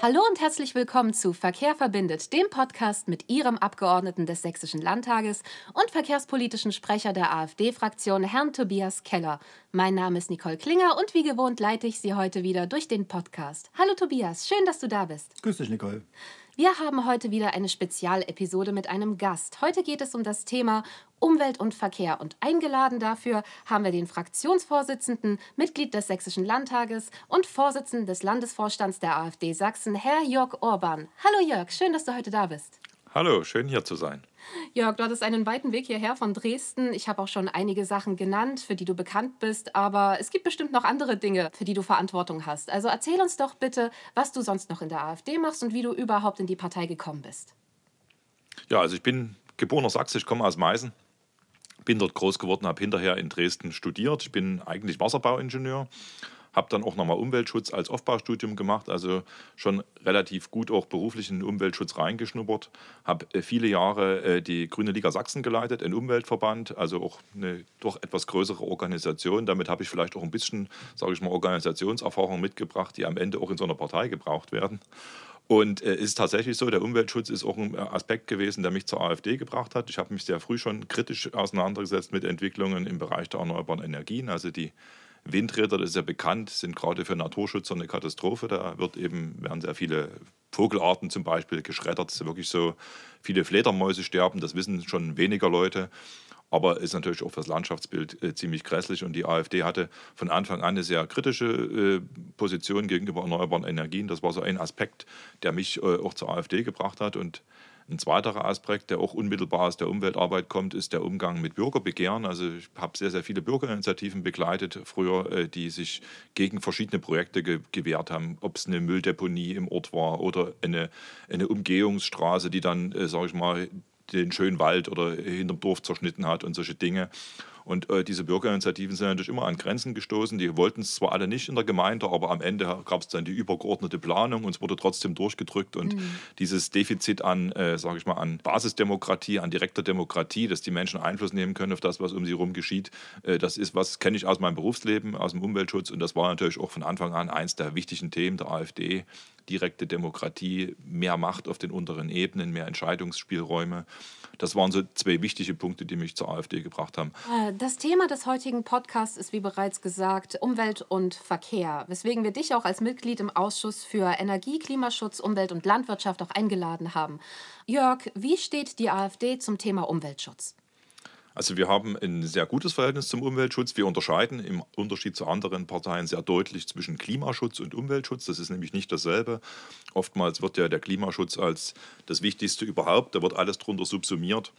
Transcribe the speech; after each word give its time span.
Hallo 0.00 0.20
und 0.30 0.40
herzlich 0.40 0.76
willkommen 0.76 1.12
zu 1.12 1.32
Verkehr 1.32 1.74
verbindet, 1.74 2.32
dem 2.32 2.48
Podcast 2.50 3.08
mit 3.08 3.28
Ihrem 3.28 3.58
Abgeordneten 3.58 4.26
des 4.26 4.42
Sächsischen 4.42 4.80
Landtages 4.80 5.42
und 5.74 5.90
verkehrspolitischen 5.90 6.70
Sprecher 6.70 7.12
der 7.12 7.34
AfD-Fraktion, 7.34 8.22
Herrn 8.22 8.52
Tobias 8.52 9.02
Keller. 9.02 9.40
Mein 9.72 9.96
Name 9.96 10.18
ist 10.18 10.30
Nicole 10.30 10.56
Klinger 10.56 10.96
und 11.00 11.14
wie 11.14 11.24
gewohnt 11.24 11.58
leite 11.58 11.88
ich 11.88 11.98
Sie 11.98 12.14
heute 12.14 12.44
wieder 12.44 12.68
durch 12.68 12.86
den 12.86 13.08
Podcast. 13.08 13.72
Hallo 13.76 13.94
Tobias, 13.94 14.46
schön, 14.46 14.64
dass 14.66 14.78
du 14.78 14.86
da 14.86 15.06
bist. 15.06 15.42
Grüß 15.42 15.56
dich, 15.56 15.68
Nicole. 15.68 16.02
Wir 16.54 16.76
haben 16.80 17.06
heute 17.06 17.30
wieder 17.30 17.54
eine 17.54 17.68
Spezialepisode 17.68 18.72
mit 18.72 18.88
einem 18.88 19.16
Gast. 19.16 19.62
Heute 19.62 19.84
geht 19.84 20.00
es 20.00 20.14
um 20.14 20.24
das 20.24 20.44
Thema 20.44 20.82
Umwelt 21.20 21.60
und 21.60 21.74
Verkehr 21.74 22.20
und 22.20 22.36
eingeladen 22.40 23.00
dafür 23.00 23.42
haben 23.66 23.84
wir 23.84 23.92
den 23.92 24.06
Fraktionsvorsitzenden, 24.06 25.38
Mitglied 25.56 25.94
des 25.94 26.06
Sächsischen 26.06 26.44
Landtages 26.44 27.10
und 27.28 27.46
Vorsitzenden 27.46 28.06
des 28.06 28.22
Landesvorstands 28.22 29.00
der 29.00 29.18
AfD 29.18 29.52
Sachsen, 29.52 29.94
Herr 29.94 30.22
Jörg 30.22 30.54
Orban. 30.60 31.08
Hallo 31.24 31.48
Jörg, 31.48 31.70
schön, 31.70 31.92
dass 31.92 32.04
du 32.04 32.14
heute 32.14 32.30
da 32.30 32.46
bist. 32.46 32.80
Hallo, 33.14 33.42
schön 33.42 33.68
hier 33.68 33.84
zu 33.84 33.96
sein. 33.96 34.22
Jörg, 34.74 34.96
du 34.96 35.02
hattest 35.02 35.22
einen 35.22 35.46
weiten 35.46 35.72
Weg 35.72 35.86
hierher 35.86 36.14
von 36.14 36.34
Dresden. 36.34 36.92
Ich 36.92 37.08
habe 37.08 37.22
auch 37.22 37.28
schon 37.28 37.48
einige 37.48 37.84
Sachen 37.84 38.16
genannt, 38.16 38.60
für 38.60 38.76
die 38.76 38.84
du 38.84 38.94
bekannt 38.94 39.38
bist, 39.38 39.74
aber 39.74 40.18
es 40.20 40.30
gibt 40.30 40.44
bestimmt 40.44 40.72
noch 40.72 40.84
andere 40.84 41.16
Dinge, 41.16 41.50
für 41.54 41.64
die 41.64 41.74
du 41.74 41.82
Verantwortung 41.82 42.46
hast. 42.46 42.70
Also 42.70 42.88
erzähl 42.88 43.20
uns 43.20 43.36
doch 43.36 43.54
bitte, 43.54 43.90
was 44.14 44.32
du 44.32 44.42
sonst 44.42 44.70
noch 44.70 44.82
in 44.82 44.88
der 44.88 45.04
AfD 45.04 45.38
machst 45.38 45.62
und 45.62 45.72
wie 45.72 45.82
du 45.82 45.92
überhaupt 45.92 46.38
in 46.38 46.46
die 46.46 46.56
Partei 46.56 46.86
gekommen 46.86 47.22
bist. 47.22 47.54
Ja, 48.68 48.80
also 48.80 48.94
ich 48.94 49.02
bin 49.02 49.36
geborener 49.56 49.90
Sachse, 49.90 50.18
ich 50.18 50.26
komme 50.26 50.44
aus 50.44 50.56
Meißen, 50.56 50.92
bin 51.84 51.98
dort 51.98 52.14
groß 52.14 52.38
geworden, 52.38 52.66
habe 52.66 52.80
hinterher 52.80 53.16
in 53.16 53.28
Dresden 53.28 53.72
studiert. 53.72 54.22
Ich 54.22 54.32
bin 54.32 54.60
eigentlich 54.62 55.00
Wasserbauingenieur 55.00 55.88
habe 56.58 56.68
dann 56.70 56.82
auch 56.82 56.96
nochmal 56.96 57.16
Umweltschutz 57.16 57.72
als 57.72 57.88
Aufbaustudium 57.88 58.56
gemacht, 58.56 58.88
also 58.88 59.22
schon 59.56 59.82
relativ 60.04 60.50
gut 60.50 60.70
auch 60.70 60.86
beruflich 60.86 61.30
in 61.30 61.40
den 61.40 61.48
Umweltschutz 61.48 61.96
reingeschnuppert. 61.96 62.70
Habe 63.04 63.26
äh, 63.32 63.42
viele 63.42 63.68
Jahre 63.68 64.22
äh, 64.22 64.42
die 64.42 64.68
Grüne 64.68 64.90
Liga 64.90 65.10
Sachsen 65.10 65.42
geleitet, 65.42 65.82
ein 65.82 65.94
Umweltverband, 65.94 66.76
also 66.76 67.02
auch 67.02 67.20
eine 67.34 67.64
doch 67.80 67.96
etwas 67.96 68.26
größere 68.26 68.64
Organisation. 68.64 69.46
Damit 69.46 69.68
habe 69.68 69.82
ich 69.82 69.88
vielleicht 69.88 70.16
auch 70.16 70.22
ein 70.22 70.30
bisschen, 70.30 70.68
sage 70.96 71.12
ich 71.12 71.20
mal, 71.20 71.30
Organisationserfahrung 71.30 72.40
mitgebracht, 72.40 72.96
die 72.96 73.06
am 73.06 73.16
Ende 73.16 73.38
auch 73.38 73.50
in 73.50 73.56
so 73.56 73.64
einer 73.64 73.74
Partei 73.74 74.08
gebraucht 74.08 74.50
werden. 74.50 74.80
Und 75.48 75.80
es 75.80 75.96
äh, 75.96 76.00
ist 76.00 76.18
tatsächlich 76.18 76.56
so, 76.58 76.68
der 76.68 76.82
Umweltschutz 76.82 77.30
ist 77.30 77.42
auch 77.42 77.56
ein 77.56 77.74
Aspekt 77.74 78.26
gewesen, 78.26 78.62
der 78.62 78.70
mich 78.70 78.86
zur 78.86 79.00
AfD 79.00 79.38
gebracht 79.38 79.74
hat. 79.74 79.88
Ich 79.90 79.98
habe 79.98 80.12
mich 80.12 80.24
sehr 80.24 80.40
früh 80.40 80.58
schon 80.58 80.88
kritisch 80.88 81.32
auseinandergesetzt 81.32 82.12
mit 82.12 82.24
Entwicklungen 82.24 82.86
im 82.86 82.98
Bereich 82.98 83.30
der 83.30 83.40
erneuerbaren 83.40 83.82
Energien, 83.82 84.28
also 84.28 84.50
die 84.50 84.72
Windräder, 85.24 85.78
das 85.78 85.90
ist 85.90 85.96
ja 85.96 86.02
bekannt, 86.02 86.50
sind 86.50 86.76
gerade 86.76 87.04
für 87.04 87.16
Naturschützer 87.16 87.74
eine 87.74 87.86
Katastrophe. 87.86 88.48
Da 88.48 88.78
wird 88.78 88.96
eben, 88.96 89.42
werden 89.42 89.60
sehr 89.60 89.74
viele 89.74 90.10
Vogelarten 90.52 91.10
zum 91.10 91.24
Beispiel 91.24 91.62
geschreddert. 91.62 92.10
Es 92.10 92.20
ist 92.20 92.26
wirklich 92.26 92.48
so, 92.48 92.74
viele 93.20 93.44
Fledermäuse 93.44 94.04
sterben, 94.04 94.40
das 94.40 94.54
wissen 94.54 94.86
schon 94.86 95.16
weniger 95.16 95.50
Leute. 95.50 95.90
Aber 96.50 96.80
ist 96.80 96.94
natürlich 96.94 97.22
auch 97.22 97.30
für 97.30 97.40
das 97.40 97.46
Landschaftsbild 97.46 98.22
äh, 98.22 98.34
ziemlich 98.34 98.64
grässlich. 98.64 99.04
Und 99.04 99.12
die 99.14 99.24
AfD 99.24 99.62
hatte 99.64 99.88
von 100.14 100.30
Anfang 100.30 100.60
an 100.60 100.70
eine 100.70 100.82
sehr 100.82 101.06
kritische 101.06 101.46
äh, 101.46 102.00
Position 102.36 102.88
gegenüber 102.88 103.22
erneuerbaren 103.22 103.64
Energien. 103.64 104.08
Das 104.08 104.22
war 104.22 104.32
so 104.32 104.40
ein 104.40 104.58
Aspekt, 104.58 105.06
der 105.42 105.52
mich 105.52 105.82
äh, 105.82 105.96
auch 105.96 106.14
zur 106.14 106.30
AfD 106.30 106.62
gebracht 106.62 107.00
hat. 107.00 107.16
Und 107.16 107.42
ein 107.90 107.98
zweiterer 107.98 108.44
Aspekt, 108.44 108.90
der 108.90 109.00
auch 109.00 109.14
unmittelbar 109.14 109.60
aus 109.60 109.78
der 109.78 109.88
Umweltarbeit 109.88 110.50
kommt, 110.50 110.74
ist 110.74 110.92
der 110.92 111.02
Umgang 111.02 111.40
mit 111.40 111.54
Bürgerbegehren. 111.54 112.26
Also 112.26 112.50
ich 112.52 112.68
habe 112.76 112.98
sehr, 112.98 113.10
sehr 113.10 113.24
viele 113.24 113.40
Bürgerinitiativen 113.40 114.22
begleitet 114.22 114.78
früher, 114.84 115.32
äh, 115.32 115.48
die 115.48 115.70
sich 115.70 116.02
gegen 116.34 116.60
verschiedene 116.60 116.98
Projekte 116.98 117.42
ge 117.42 117.60
gewehrt 117.72 118.10
haben, 118.10 118.36
ob 118.42 118.56
es 118.56 118.66
eine 118.66 118.80
Mülldeponie 118.80 119.52
im 119.52 119.68
Ort 119.68 119.92
war 119.92 120.20
oder 120.20 120.52
eine, 120.62 120.90
eine 121.30 121.48
Umgehungsstraße, 121.48 122.50
die 122.50 122.60
dann, 122.60 122.92
äh, 122.92 123.08
sage 123.08 123.26
ich 123.26 123.34
mal, 123.34 123.68
den 124.12 124.32
schönen 124.32 124.58
Wald 124.58 124.88
oder 124.88 125.12
hinterm 125.12 125.60
Dorf 125.60 125.82
zerschnitten 125.82 126.26
hat 126.26 126.44
und 126.44 126.54
solche 126.54 126.74
Dinge. 126.74 127.10
Und 127.68 127.90
äh, 127.90 128.02
diese 128.02 128.24
Bürgerinitiativen 128.24 128.96
sind 128.96 129.08
natürlich 129.08 129.28
immer 129.28 129.44
an 129.44 129.58
Grenzen 129.58 129.92
gestoßen. 129.92 130.38
Die 130.38 130.56
wollten 130.56 130.80
es 130.80 130.94
zwar 130.94 131.12
alle 131.12 131.28
nicht 131.28 131.50
in 131.50 131.54
der 131.54 131.64
Gemeinde, 131.64 132.08
aber 132.08 132.30
am 132.30 132.40
Ende 132.40 132.64
gab 132.86 133.02
es 133.02 133.08
dann 133.08 133.26
die 133.26 133.32
übergeordnete 133.32 133.98
Planung 133.98 134.44
und 134.44 134.54
es 134.54 134.62
wurde 134.62 134.74
trotzdem 134.74 135.14
durchgedrückt. 135.14 135.76
Und 135.76 135.94
mhm. 135.94 136.14
dieses 136.38 136.70
Defizit 136.70 137.22
an, 137.22 137.52
äh, 137.52 137.76
sage 137.76 137.98
ich 137.98 138.06
mal, 138.06 138.14
an 138.14 138.38
Basisdemokratie, 138.42 139.40
an 139.40 139.50
direkter 139.50 139.82
Demokratie, 139.82 140.48
dass 140.48 140.62
die 140.62 140.70
Menschen 140.70 140.98
Einfluss 140.98 141.34
nehmen 141.34 141.52
können 141.52 141.74
auf 141.74 141.80
das, 141.80 142.00
was 142.00 142.12
um 142.12 142.24
sie 142.24 142.32
herum 142.32 142.54
geschieht, 142.54 142.90
äh, 143.22 143.36
das 143.36 143.58
ist 143.58 143.74
was 143.74 143.98
kenne 143.98 144.16
ich 144.16 144.24
aus 144.24 144.40
meinem 144.40 144.54
Berufsleben, 144.54 145.14
aus 145.14 145.32
dem 145.32 145.42
Umweltschutz. 145.42 145.90
Und 145.90 145.98
das 146.00 146.16
war 146.16 146.30
natürlich 146.30 146.58
auch 146.58 146.70
von 146.70 146.82
Anfang 146.82 147.12
an 147.12 147.28
eins 147.28 147.54
der 147.54 147.74
wichtigen 147.74 148.10
Themen 148.10 148.38
der 148.38 148.50
AfD 148.50 149.04
direkte 149.48 149.86
Demokratie, 149.86 150.76
mehr 150.84 151.16
Macht 151.16 151.48
auf 151.48 151.58
den 151.58 151.70
unteren 151.70 152.08
Ebenen, 152.08 152.50
mehr 152.50 152.66
Entscheidungsspielräume. 152.66 153.86
Das 154.38 154.54
waren 154.54 154.72
so 154.72 154.82
zwei 154.94 155.20
wichtige 155.20 155.54
Punkte, 155.54 155.84
die 155.84 155.96
mich 155.96 156.16
zur 156.16 156.28
AfD 156.28 156.62
gebracht 156.62 156.96
haben. 156.96 157.12
Äh, 157.30 157.52
das 157.52 157.76
Thema 157.76 158.06
des 158.06 158.26
heutigen 158.26 158.64
Podcasts 158.64 159.16
ist, 159.16 159.32
wie 159.32 159.40
bereits 159.40 159.82
gesagt, 159.82 160.38
Umwelt 160.40 160.82
und 160.82 161.14
Verkehr, 161.14 161.84
weswegen 161.88 162.24
wir 162.24 162.30
dich 162.30 162.54
auch 162.54 162.64
als 162.64 162.80
Mitglied 162.80 163.20
im 163.20 163.30
Ausschuss 163.30 163.84
für 163.84 164.14
Energie, 164.18 164.58
Klimaschutz, 164.58 165.20
Umwelt 165.20 165.52
und 165.52 165.66
Landwirtschaft 165.66 166.22
auch 166.22 166.30
eingeladen 166.30 166.94
haben. 166.94 167.18
Jörg, 167.66 168.10
wie 168.14 168.36
steht 168.36 168.78
die 168.78 168.90
AfD 168.90 169.38
zum 169.38 169.58
Thema 169.58 169.82
Umweltschutz? 169.82 170.54
Also 171.38 171.56
wir 171.56 171.68
haben 171.68 171.96
ein 171.96 172.26
sehr 172.26 172.46
gutes 172.46 172.72
Verhältnis 172.72 173.06
zum 173.06 173.22
Umweltschutz. 173.22 173.76
Wir 173.76 173.86
unterscheiden 173.86 174.40
im 174.40 174.64
Unterschied 174.74 175.14
zu 175.14 175.28
anderen 175.28 175.68
Parteien 175.68 176.08
sehr 176.08 176.20
deutlich 176.20 176.66
zwischen 176.66 176.98
Klimaschutz 176.98 177.60
und 177.60 177.76
Umweltschutz. 177.76 178.24
Das 178.24 178.40
ist 178.40 178.50
nämlich 178.50 178.72
nicht 178.72 178.90
dasselbe. 178.90 179.40
Oftmals 179.94 180.42
wird 180.42 180.58
ja 180.58 180.66
der 180.66 180.80
Klimaschutz 180.80 181.38
als 181.38 181.74
das 182.06 182.22
Wichtigste 182.22 182.64
überhaupt, 182.64 183.14
da 183.14 183.22
wird 183.22 183.36
alles 183.36 183.56
drunter 183.58 183.84
subsumiert. 183.84 184.52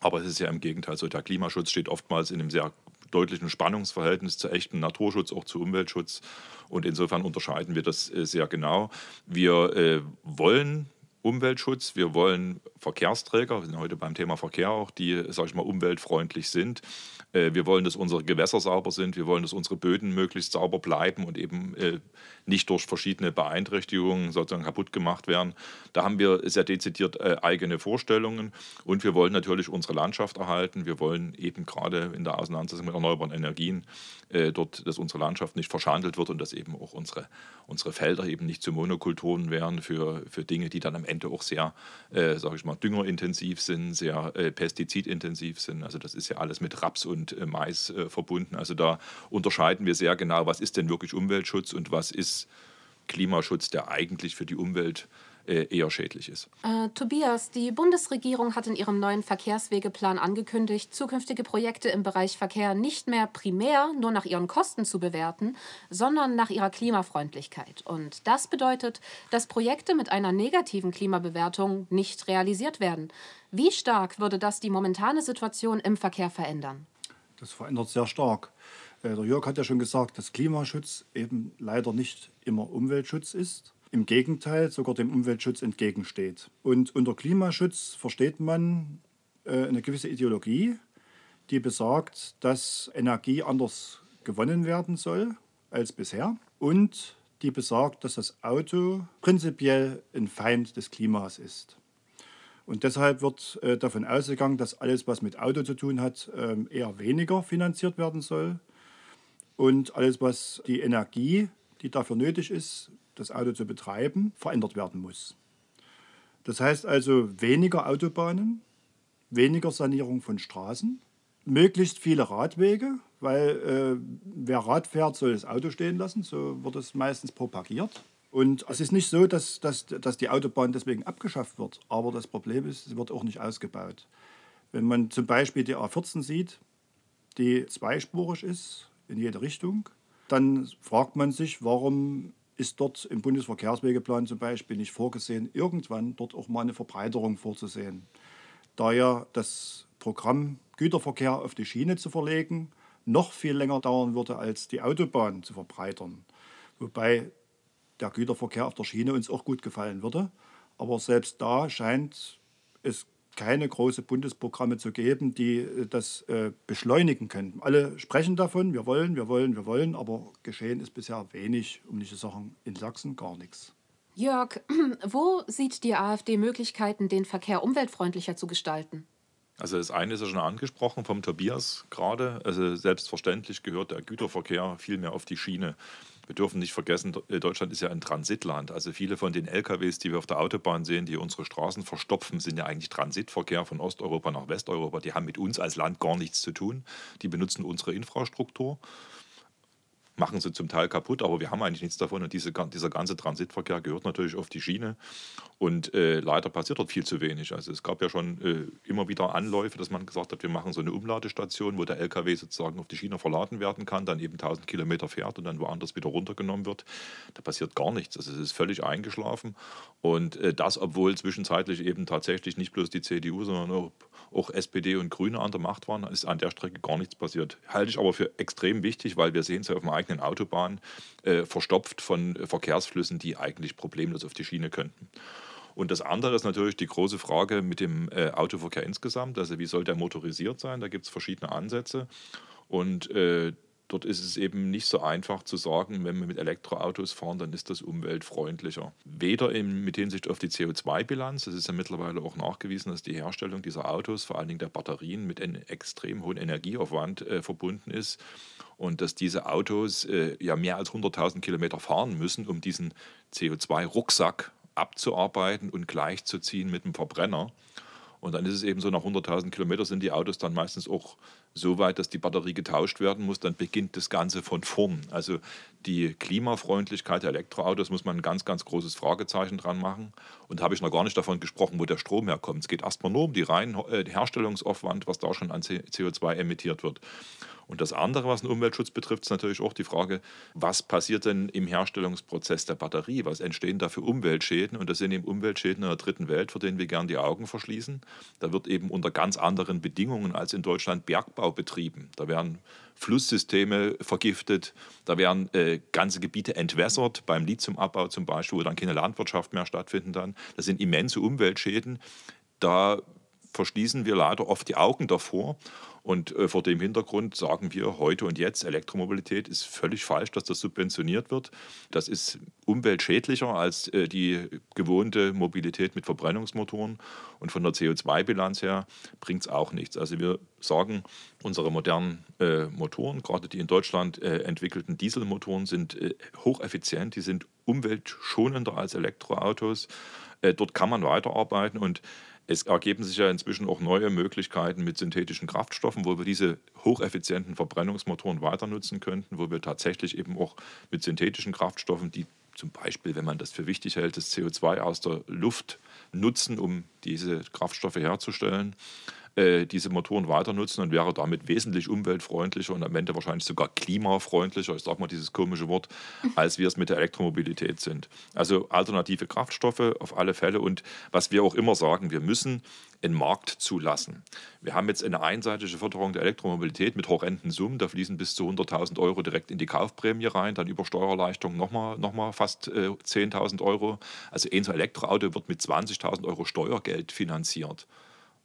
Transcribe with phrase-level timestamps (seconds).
[0.00, 1.08] Aber es ist ja im Gegenteil so.
[1.08, 2.74] Der Klimaschutz steht oftmals in einem sehr
[3.10, 6.20] deutlichen Spannungsverhältnis zu echtem Naturschutz, auch zu Umweltschutz.
[6.68, 8.90] Und insofern unterscheiden wir das äh, sehr genau.
[9.24, 10.90] Wir äh, wollen
[11.22, 15.62] Umweltschutz, wir wollen Verkehrsträger, wir sind heute beim Thema Verkehr auch, die, sage ich mal,
[15.62, 16.82] umweltfreundlich sind.
[17.32, 20.78] Äh, wir wollen, dass unsere Gewässer sauber sind, wir wollen, dass unsere Böden möglichst sauber
[20.78, 22.00] bleiben und eben äh,
[22.44, 25.54] nicht durch verschiedene Beeinträchtigungen sozusagen kaputt gemacht werden.
[25.92, 28.52] Da haben wir sehr dezidiert äh, eigene Vorstellungen
[28.84, 30.86] und wir wollen natürlich unsere Landschaft erhalten.
[30.86, 33.86] Wir wollen eben gerade in der Auseinandersetzung mit erneuerbaren Energien
[34.54, 37.28] dort, dass unsere Landschaft nicht verschandelt wird und dass eben auch unsere,
[37.66, 41.42] unsere Felder eben nicht zu Monokulturen werden für, für Dinge, die dann am Ende auch
[41.42, 41.74] sehr,
[42.10, 45.82] äh, sage ich mal, düngerintensiv sind, sehr äh, pestizidintensiv sind.
[45.82, 48.56] Also das ist ja alles mit Raps und äh, Mais äh, verbunden.
[48.56, 48.98] Also da
[49.30, 52.48] unterscheiden wir sehr genau, was ist denn wirklich Umweltschutz und was ist
[53.08, 55.08] Klimaschutz, der eigentlich für die Umwelt
[55.46, 56.48] eher schädlich ist.
[56.62, 62.74] Äh, Tobias, die Bundesregierung hat in ihrem neuen Verkehrswegeplan angekündigt, zukünftige Projekte im Bereich Verkehr
[62.74, 65.56] nicht mehr primär nur nach ihren Kosten zu bewerten,
[65.90, 67.82] sondern nach ihrer Klimafreundlichkeit.
[67.84, 69.00] Und das bedeutet,
[69.30, 73.12] dass Projekte mit einer negativen Klimabewertung nicht realisiert werden.
[73.50, 76.86] Wie stark würde das die momentane Situation im Verkehr verändern?
[77.38, 78.52] Das verändert sehr stark.
[79.02, 83.74] Äh, der Jörg hat ja schon gesagt, dass Klimaschutz eben leider nicht immer Umweltschutz ist
[83.92, 86.50] im Gegenteil sogar dem Umweltschutz entgegensteht.
[86.62, 88.98] Und unter Klimaschutz versteht man
[89.44, 90.76] äh, eine gewisse Ideologie,
[91.50, 95.36] die besagt, dass Energie anders gewonnen werden soll
[95.70, 101.76] als bisher und die besagt, dass das Auto prinzipiell ein Feind des Klimas ist.
[102.64, 106.56] Und deshalb wird äh, davon ausgegangen, dass alles, was mit Auto zu tun hat, äh,
[106.70, 108.58] eher weniger finanziert werden soll.
[109.56, 111.48] Und alles, was die Energie,
[111.82, 115.36] die dafür nötig ist, das Auto zu betreiben, verändert werden muss.
[116.44, 118.62] Das heißt also weniger Autobahnen,
[119.30, 121.00] weniger Sanierung von Straßen,
[121.44, 126.76] möglichst viele Radwege, weil äh, wer Rad fährt, soll das Auto stehen lassen, so wird
[126.76, 128.02] es meistens propagiert.
[128.30, 132.26] Und es ist nicht so, dass, dass, dass die Autobahn deswegen abgeschafft wird, aber das
[132.26, 134.06] Problem ist, sie wird auch nicht ausgebaut.
[134.72, 136.58] Wenn man zum Beispiel die A14 sieht,
[137.36, 139.88] die zweispurig ist in jede Richtung,
[140.28, 146.34] dann fragt man sich, warum ist dort im Bundesverkehrswegeplan zum Beispiel nicht vorgesehen, irgendwann dort
[146.34, 148.06] auch mal eine Verbreiterung vorzusehen.
[148.76, 152.70] Da ja das Programm Güterverkehr auf die Schiene zu verlegen
[153.04, 156.24] noch viel länger dauern würde, als die Autobahn zu verbreitern.
[156.78, 157.30] Wobei
[158.00, 160.30] der Güterverkehr auf der Schiene uns auch gut gefallen würde.
[160.78, 162.38] Aber selbst da scheint
[162.82, 163.06] es
[163.36, 167.58] keine großen Bundesprogramme zu geben, die äh, das äh, beschleunigen können.
[167.60, 171.98] Alle sprechen davon, wir wollen, wir wollen, wir wollen, aber geschehen ist bisher wenig, um
[171.98, 173.74] nicht zu sagen, in Sachsen gar nichts.
[174.14, 174.60] Jörg,
[175.04, 179.06] wo sieht die AfD Möglichkeiten, den Verkehr umweltfreundlicher zu gestalten?
[179.58, 182.40] Also das eine ist ja schon angesprochen vom Tobias gerade.
[182.44, 185.76] Also selbstverständlich gehört der Güterverkehr viel mehr auf die Schiene.
[186.32, 188.70] Wir dürfen nicht vergessen, äh, Deutschland ist ja ein Transitland.
[188.70, 192.40] Also viele von den LKWs, die wir auf der Autobahn sehen, die unsere Straßen verstopfen,
[192.40, 195.00] sind ja eigentlich Transitverkehr von Osteuropa nach Westeuropa.
[195.00, 196.84] Die haben mit uns als Land gar nichts zu tun.
[197.20, 198.78] Die benutzen unsere Infrastruktur
[200.16, 202.22] machen sie zum Teil kaputt, aber wir haben eigentlich nichts davon.
[202.22, 204.96] Und diese, dieser ganze Transitverkehr gehört natürlich auf die Schiene.
[205.58, 207.52] Und äh, leider passiert dort viel zu wenig.
[207.52, 210.72] Also es gab ja schon äh, immer wieder Anläufe, dass man gesagt hat, wir machen
[210.72, 214.34] so eine Umladestation, wo der LKW sozusagen auf die Schiene verladen werden kann, dann eben
[214.34, 216.84] 1000 Kilometer fährt und dann woanders wieder runtergenommen wird.
[217.34, 218.16] Da passiert gar nichts.
[218.16, 219.56] Also es ist völlig eingeschlafen.
[220.00, 223.92] Und äh, das, obwohl zwischenzeitlich eben tatsächlich nicht bloß die CDU, sondern auch,
[224.32, 227.58] auch SPD und Grüne an der Macht waren, ist an der Strecke gar nichts passiert.
[227.68, 230.80] Halte ich aber für extrem wichtig, weil wir sehen es ja auf dem eigenen Autobahn
[231.22, 235.08] äh, verstopft von Verkehrsflüssen, die eigentlich problemlos auf die Schiene könnten.
[235.74, 239.38] Und das andere ist natürlich die große Frage mit dem äh, Autoverkehr insgesamt.
[239.38, 240.80] Also wie soll der motorisiert sein?
[240.80, 242.08] Da gibt es verschiedene Ansätze.
[242.68, 243.52] Und äh,
[243.92, 247.52] dort ist es eben nicht so einfach zu sagen, wenn wir mit Elektroautos fahren, dann
[247.52, 248.92] ist das umweltfreundlicher.
[249.04, 253.14] Weder in, mit Hinsicht auf die CO2-Bilanz, es ist ja mittlerweile auch nachgewiesen, dass die
[253.14, 257.90] Herstellung dieser Autos, vor allen Dingen der Batterien, mit einem extrem hohen Energieaufwand äh, verbunden
[257.90, 258.18] ist
[258.78, 262.94] und dass diese Autos äh, ja mehr als 100.000 Kilometer fahren müssen, um diesen
[263.34, 267.52] CO2-Rucksack abzuarbeiten und gleichzuziehen mit dem Verbrenner.
[268.20, 271.16] Und dann ist es eben so, nach 100.000 Kilometern sind die Autos dann meistens auch
[271.54, 273.40] so weit, dass die Batterie getauscht werden muss.
[273.40, 275.02] Dann beginnt das Ganze von vorn.
[275.10, 275.38] Also
[275.86, 280.12] die Klimafreundlichkeit der Elektroautos muss man ein ganz, ganz großes Fragezeichen dran machen.
[280.48, 282.60] Und da habe ich noch gar nicht davon gesprochen, wo der Strom herkommt.
[282.60, 286.82] Es geht erstmal nur um die reinen äh, Herstellungsaufwand, was da schon an CO2 emittiert
[286.82, 287.00] wird.
[287.72, 290.20] Und das andere, was den Umweltschutz betrifft, ist natürlich auch die Frage,
[290.52, 293.24] was passiert denn im Herstellungsprozess der Batterie?
[293.24, 294.76] Was entstehen da für Umweltschäden?
[294.76, 297.46] Und das sind eben Umweltschäden in der dritten Welt, vor denen wir gern die Augen
[297.46, 298.02] verschließen.
[298.40, 302.10] Da wird eben unter ganz anderen Bedingungen als in Deutschland Bergbau betrieben.
[302.16, 302.58] Da werden
[302.94, 304.74] Flusssysteme vergiftet,
[305.04, 309.66] da werden äh, ganze Gebiete entwässert, beim Lithiumabbau zum Beispiel, wo dann keine Landwirtschaft mehr
[309.66, 310.36] stattfinden kann.
[310.56, 311.98] Das sind immense Umweltschäden.
[312.60, 313.02] Da
[313.52, 315.56] verschließen wir leider oft die Augen davor.
[316.02, 320.44] Und äh, vor dem Hintergrund sagen wir heute und jetzt, Elektromobilität ist völlig falsch, dass
[320.44, 321.52] das subventioniert wird.
[321.92, 326.98] Das ist umweltschädlicher als äh, die gewohnte Mobilität mit Verbrennungsmotoren.
[327.38, 328.86] Und von der CO2-Bilanz her
[329.20, 329.96] bringt es auch nichts.
[329.96, 331.04] Also wir sagen,
[331.42, 337.20] unsere modernen äh, Motoren, gerade die in Deutschland äh, entwickelten Dieselmotoren, sind äh, hocheffizient, die
[337.20, 339.86] sind umweltschonender als Elektroautos.
[340.40, 342.02] Äh, dort kann man weiterarbeiten und
[342.52, 347.56] es ergeben sich ja inzwischen auch neue Möglichkeiten mit synthetischen Kraftstoffen, wo wir diese hocheffizienten
[347.56, 350.56] Verbrennungsmotoren weiter nutzen könnten, wo wir tatsächlich eben auch
[350.90, 355.00] mit synthetischen Kraftstoffen, die zum Beispiel, wenn man das für wichtig hält, das CO2 aus
[355.00, 355.78] der Luft
[356.12, 358.76] nutzen, um diese Kraftstoffe herzustellen,
[359.36, 363.68] äh, diese Motoren weiter nutzen und wäre damit wesentlich umweltfreundlicher und am Ende wahrscheinlich sogar
[363.68, 365.88] klimafreundlicher, ich sage mal dieses komische Wort,
[366.36, 368.08] als wir es mit der Elektromobilität sind.
[368.34, 372.62] Also alternative Kraftstoffe auf alle Fälle und was wir auch immer sagen, wir müssen
[373.02, 374.22] einen Markt zulassen.
[374.60, 377.78] Wir haben jetzt eine einseitige Förderung der Elektromobilität mit horrenden Summen.
[377.78, 381.98] Da fließen bis zu 100.000 Euro direkt in die Kaufprämie rein, dann über Steuerleistungen nochmal
[381.98, 383.98] noch mal fast äh, 10.000 Euro.
[384.30, 387.86] Also ein so Elektroauto wird mit 20.000 Euro Steuergeld finanziert.